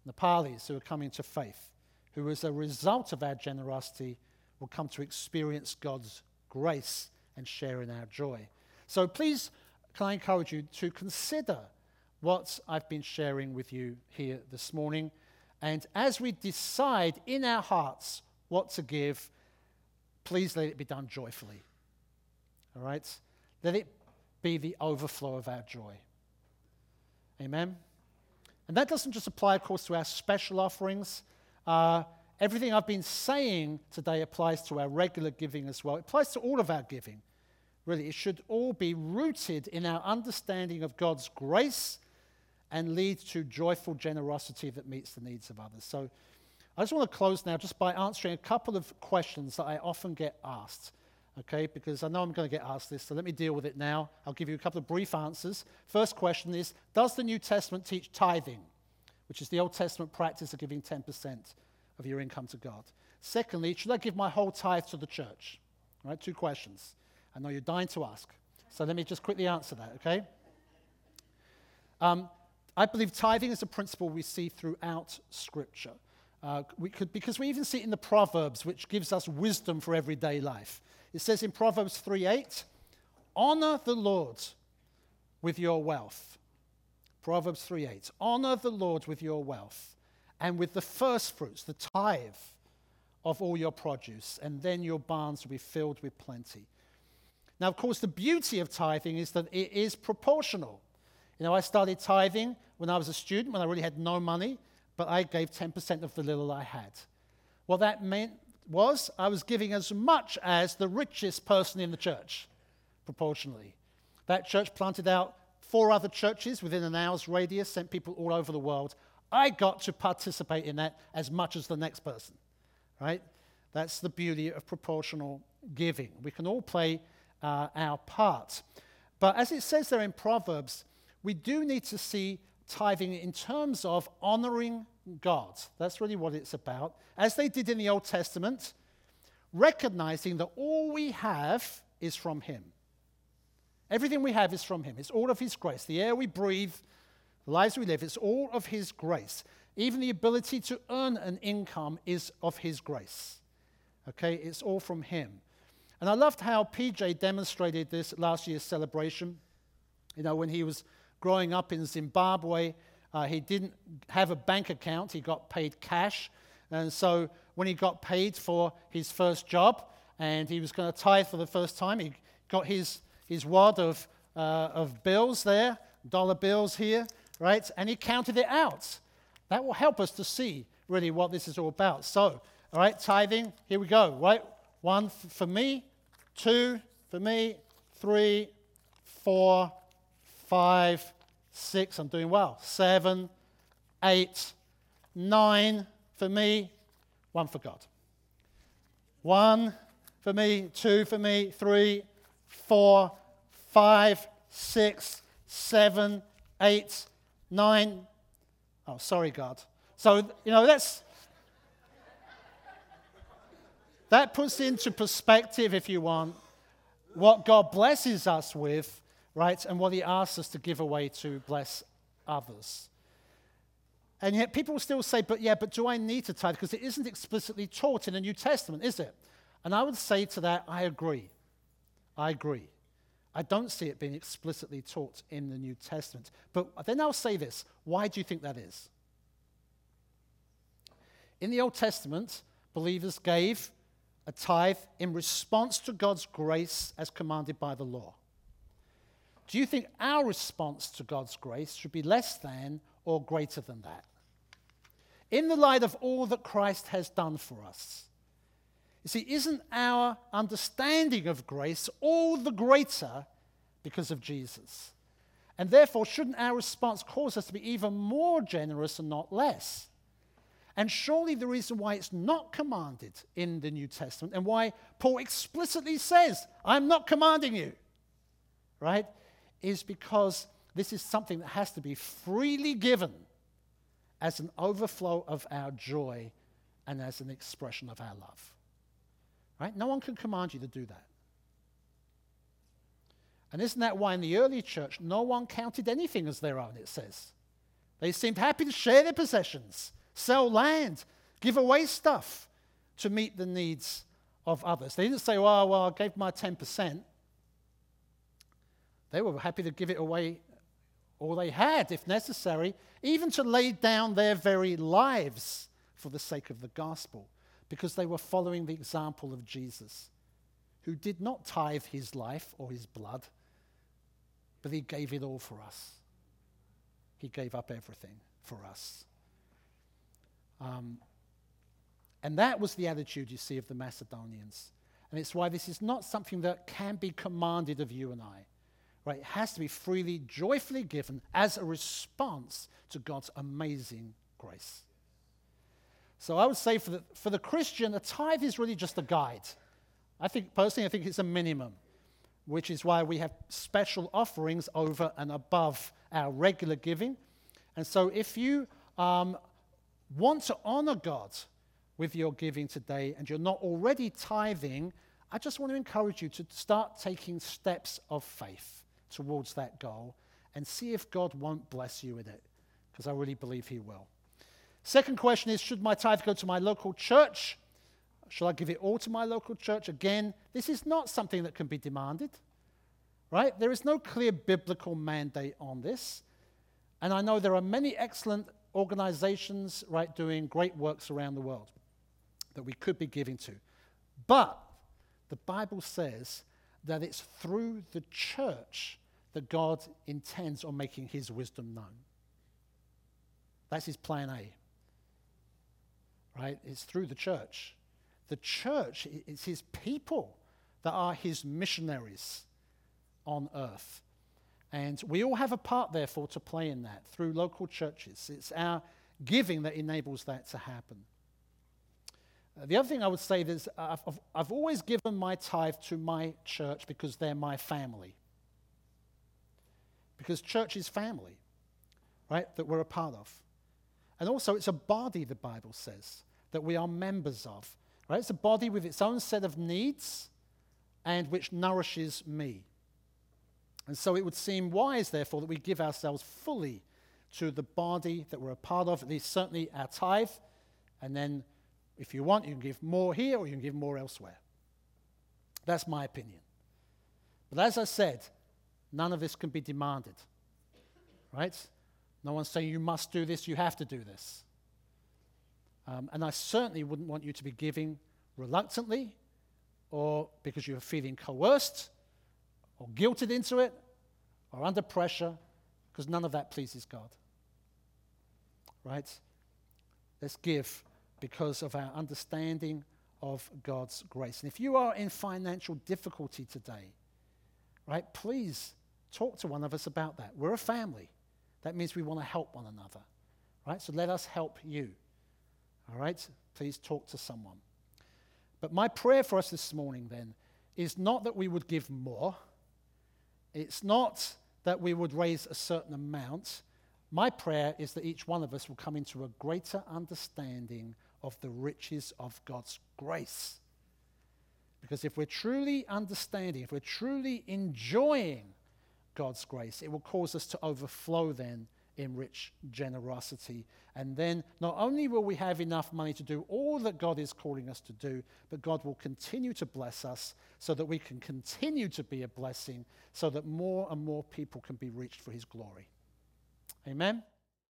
[0.06, 1.72] Nepalis who are coming to faith,
[2.14, 4.18] who, as a result of our generosity,
[4.60, 8.48] will come to experience God's grace and share in our joy.
[8.88, 9.52] So please,
[9.96, 11.60] can I encourage you to consider
[12.26, 15.12] what I've been sharing with you here this morning.
[15.62, 19.30] And as we decide in our hearts what to give,
[20.24, 21.64] please let it be done joyfully.
[22.76, 23.08] All right?
[23.62, 23.86] Let it
[24.42, 25.94] be the overflow of our joy.
[27.40, 27.76] Amen?
[28.68, 31.22] And that doesn't just apply, of course, to our special offerings.
[31.68, 32.04] Uh,
[32.40, 35.96] everything I've been saying today applies to our regular giving as well.
[35.96, 37.22] It applies to all of our giving.
[37.86, 42.00] Really, it should all be rooted in our understanding of God's grace
[42.72, 45.84] and lead to joyful generosity that meets the needs of others.
[45.84, 46.10] So
[46.78, 49.78] I just want to close now just by answering a couple of questions that I
[49.78, 50.92] often get asked.
[51.38, 53.66] Okay, because I know I'm going to get asked this, so let me deal with
[53.66, 54.10] it now.
[54.26, 55.66] I'll give you a couple of brief answers.
[55.86, 58.62] First question is Does the New Testament teach tithing,
[59.28, 61.38] which is the Old Testament practice of giving 10%
[62.00, 62.84] of your income to God?
[63.22, 65.60] Secondly, should I give my whole tithe to the church?
[66.04, 66.94] All right, two questions.
[67.36, 68.30] I know you're dying to ask.
[68.70, 70.24] So let me just quickly answer that, okay?
[72.00, 72.30] Um,
[72.78, 75.94] I believe tithing is a principle we see throughout Scripture.
[76.44, 79.80] Uh, we could, because we even see it in the Proverbs, which gives us wisdom
[79.80, 80.82] for everyday life.
[81.14, 82.64] It says in Proverbs 3:8,
[83.36, 84.44] Honor the Lord
[85.42, 86.38] with your wealth.
[87.24, 89.95] Proverbs 3:8, Honor the Lord with your wealth
[90.46, 92.20] and with the first fruits, the tithe
[93.26, 96.68] of all your produce, and then your barns will be filled with plenty.
[97.60, 100.82] Now, of course, the beauty of tithing is that it is proportional.
[101.40, 104.20] You know, I started tithing when I was a student, when I really had no
[104.20, 104.60] money,
[104.98, 106.92] but I gave 10% of the little I had.
[107.66, 108.34] What that meant
[108.70, 112.48] was I was giving as much as the richest person in the church,
[113.06, 113.74] proportionally.
[114.28, 118.52] That church planted out four other churches within an hour's radius, sent people all over
[118.52, 118.94] the world.
[119.32, 122.36] I got to participate in that as much as the next person,
[123.00, 123.22] right?
[123.74, 125.42] That's the beauty of proportional
[125.74, 126.10] giving.
[126.24, 127.02] We can all play
[127.44, 128.64] uh, our part.
[129.20, 130.86] But as it says there in Proverbs,
[131.24, 134.86] we do need to see tithing in terms of honoring
[135.22, 135.56] God.
[135.78, 136.96] That's really what it's about.
[137.18, 138.74] As they did in the Old Testament,
[139.54, 142.64] recognizing that all we have is from Him.
[143.90, 144.96] Everything we have is from Him.
[144.98, 145.86] It's all of His grace.
[145.86, 146.74] The air we breathe,
[147.46, 149.44] the lives we live, it's all of His grace.
[149.76, 153.38] Even the ability to earn an income is of His grace.
[154.10, 154.36] Okay?
[154.36, 155.42] It's all from Him.
[156.02, 159.38] And I loved how PJ demonstrated this last year's celebration.
[160.16, 160.84] You know, when he was
[161.20, 162.74] growing up in Zimbabwe,
[163.14, 163.74] uh, he didn't
[164.10, 166.30] have a bank account, he got paid cash.
[166.72, 169.86] And so when he got paid for his first job
[170.20, 172.14] and he was going to tithe for the first time, he
[172.50, 175.78] got his, his wad of, uh, of bills there,
[176.08, 177.08] dollar bills here,
[177.40, 177.70] right?
[177.78, 179.00] And he counted it out.
[179.50, 182.06] That will help us to see really what this is all about.
[182.06, 182.42] So,
[182.74, 184.44] all right, tithing, here we go, right?
[184.82, 185.84] One for me,
[186.36, 186.80] two
[187.10, 187.56] For me,
[188.00, 188.50] three,
[189.24, 189.72] four,
[190.48, 191.02] five,
[191.52, 191.98] six.
[191.98, 192.58] I'm doing well.
[192.62, 193.30] Seven,
[194.04, 194.54] eight,
[195.16, 196.72] nine for me,
[197.32, 197.80] one for God.
[199.22, 199.74] One
[200.20, 202.04] for me, two for me, three,
[202.48, 203.12] four,
[203.72, 206.22] five, six, seven,
[206.62, 207.06] eight,
[207.50, 208.02] nine.
[208.88, 209.62] Oh, sorry, God.
[209.98, 211.04] So, you know, that's.
[214.10, 216.36] That puts into perspective, if you want,
[217.16, 219.02] what God blesses us with,
[219.34, 221.84] right, and what He asks us to give away to bless
[222.28, 222.90] others.
[224.22, 226.56] And yet people still say, but yeah, but do I need to tithe?
[226.56, 229.14] Because it isn't explicitly taught in the New Testament, is it?
[229.64, 231.30] And I would say to that, I agree.
[232.18, 232.70] I agree.
[233.36, 236.32] I don't see it being explicitly taught in the New Testament.
[236.54, 238.90] But then I'll say this why do you think that is?
[241.42, 242.42] In the Old Testament,
[242.74, 243.70] believers gave
[244.26, 248.16] a tithe in response to God's grace as commanded by the law.
[249.48, 253.82] Do you think our response to God's grace should be less than or greater than
[253.82, 254.06] that?
[255.30, 258.06] In the light of all that Christ has done for us.
[259.06, 263.28] You see, isn't our understanding of grace all the greater
[263.84, 264.94] because of Jesus?
[265.60, 269.90] And therefore, shouldn't our response cause us to be even more generous and not less?
[270.76, 275.20] And surely the reason why it's not commanded in the New Testament and why Paul
[275.20, 277.74] explicitly says, I'm not commanding you,
[278.80, 279.06] right,
[279.62, 283.14] is because this is something that has to be freely given
[284.20, 286.32] as an overflow of our joy
[286.88, 288.52] and as an expression of our love.
[289.60, 289.76] Right?
[289.76, 291.04] No one can command you to do that.
[293.52, 296.76] And isn't that why in the early church no one counted anything as their own,
[296.78, 297.32] it says?
[298.02, 301.06] They seemed happy to share their possessions, sell land,
[301.40, 302.50] give away stuff
[302.98, 304.04] to meet the needs
[304.46, 304.96] of others.
[304.96, 307.02] They didn't say, well, well, I gave my 10%.
[309.12, 310.40] They were happy to give it away
[311.20, 316.50] all they had, if necessary, even to lay down their very lives for the sake
[316.50, 317.30] of the gospel,
[317.70, 320.10] because they were following the example of Jesus,
[320.84, 323.24] who did not tithe his life or his blood,
[324.62, 325.92] but he gave it all for us.
[327.18, 329.06] He gave up everything for us.
[330.62, 330.98] Um,
[332.24, 334.72] and that was the attitude, you see, of the Macedonians.
[335.12, 338.46] And it's why this is not something that can be commanded of you and I
[339.06, 344.82] right, it has to be freely, joyfully given as a response to God's amazing grace.
[346.18, 349.02] So I would say for the, for the Christian, a tithe is really just a
[349.02, 349.48] guide.
[350.20, 351.74] I think, personally, I think it's a minimum,
[352.46, 357.18] which is why we have special offerings over and above our regular giving.
[357.76, 359.38] And so if you um,
[360.18, 361.36] want to honor God
[361.98, 364.94] with your giving today and you're not already tithing,
[365.32, 370.16] I just want to encourage you to start taking steps of faith towards that goal
[370.56, 372.42] and see if God won't bless you with it,
[372.92, 374.08] because I really believe He will.
[374.86, 377.58] Second question is Should my tithe go to my local church?
[378.30, 379.90] Should I give it all to my local church?
[379.90, 382.30] Again, this is not something that can be demanded,
[383.32, 383.60] right?
[383.60, 386.22] There is no clear biblical mandate on this.
[387.02, 391.72] And I know there are many excellent organizations, right, doing great works around the world
[392.54, 393.54] that we could be giving to.
[394.28, 394.60] But
[395.30, 396.44] the Bible says
[396.84, 399.00] that it's through the church
[399.34, 402.04] that God intends on making his wisdom known.
[403.72, 404.54] That's his plan A.
[406.38, 406.60] Right?
[406.66, 407.76] It's through the church.
[408.28, 410.36] The church is his people
[410.84, 412.42] that are his missionaries
[413.26, 414.02] on earth.
[414.72, 418.30] And we all have a part, therefore, to play in that through local churches.
[418.34, 418.82] It's our
[419.24, 420.98] giving that enables that to happen.
[422.62, 424.00] Uh, the other thing I would say is I've,
[424.34, 428.16] I've always given my tithe to my church because they're my family.
[430.18, 431.38] Because church is family,
[432.30, 433.32] right, that we're a part of.
[434.20, 437.70] And also, it's a body, the Bible says, that we are members of.
[438.08, 438.20] Right?
[438.20, 440.30] It's a body with its own set of needs
[441.04, 442.64] and which nourishes me.
[443.88, 446.82] And so it would seem wise, therefore, that we give ourselves fully
[447.38, 450.30] to the body that we're a part of, at least certainly our tithe,
[451.02, 451.44] and then
[451.98, 454.38] if you want, you can give more here or you can give more elsewhere.
[455.66, 456.40] That's my opinion.
[457.52, 458.26] But as I said,
[458.92, 460.16] none of this can be demanded.
[461.32, 461.56] Right?
[462.26, 464.44] No one's saying you must do this, you have to do this.
[465.88, 468.00] Um, and I certainly wouldn't want you to be giving
[468.36, 469.16] reluctantly
[469.92, 471.92] or because you're feeling coerced
[472.80, 473.72] or guilted into it
[474.52, 475.34] or under pressure,
[475.92, 477.10] because none of that pleases God.
[478.84, 479.10] Right?
[480.20, 480.84] Let's give
[481.20, 482.84] because of our understanding
[483.22, 484.42] of God's grace.
[484.42, 486.94] And if you are in financial difficulty today,
[487.88, 488.06] right?
[488.14, 488.74] Please
[489.12, 490.32] talk to one of us about that.
[490.36, 491.10] We're a family.
[491.66, 493.00] That means we want to help one another,
[493.66, 493.82] right?
[493.82, 494.90] So let us help you.
[495.92, 496.26] All right?
[496.56, 497.58] Please talk to someone.
[498.62, 500.36] But my prayer for us this morning then
[500.78, 502.36] is not that we would give more,
[503.56, 506.62] it's not that we would raise a certain amount.
[507.12, 510.94] My prayer is that each one of us will come into a greater understanding
[511.24, 513.60] of the riches of God's grace.
[514.82, 518.55] Because if we're truly understanding, if we're truly enjoying
[519.16, 523.66] God's grace, it will cause us to overflow then in rich generosity.
[523.96, 527.32] And then not only will we have enough money to do all that God is
[527.32, 531.20] calling us to do, but God will continue to bless us so that we can
[531.20, 535.32] continue to be a blessing, so that more and more people can be reached for
[535.32, 535.88] His glory.
[536.88, 537.24] Amen.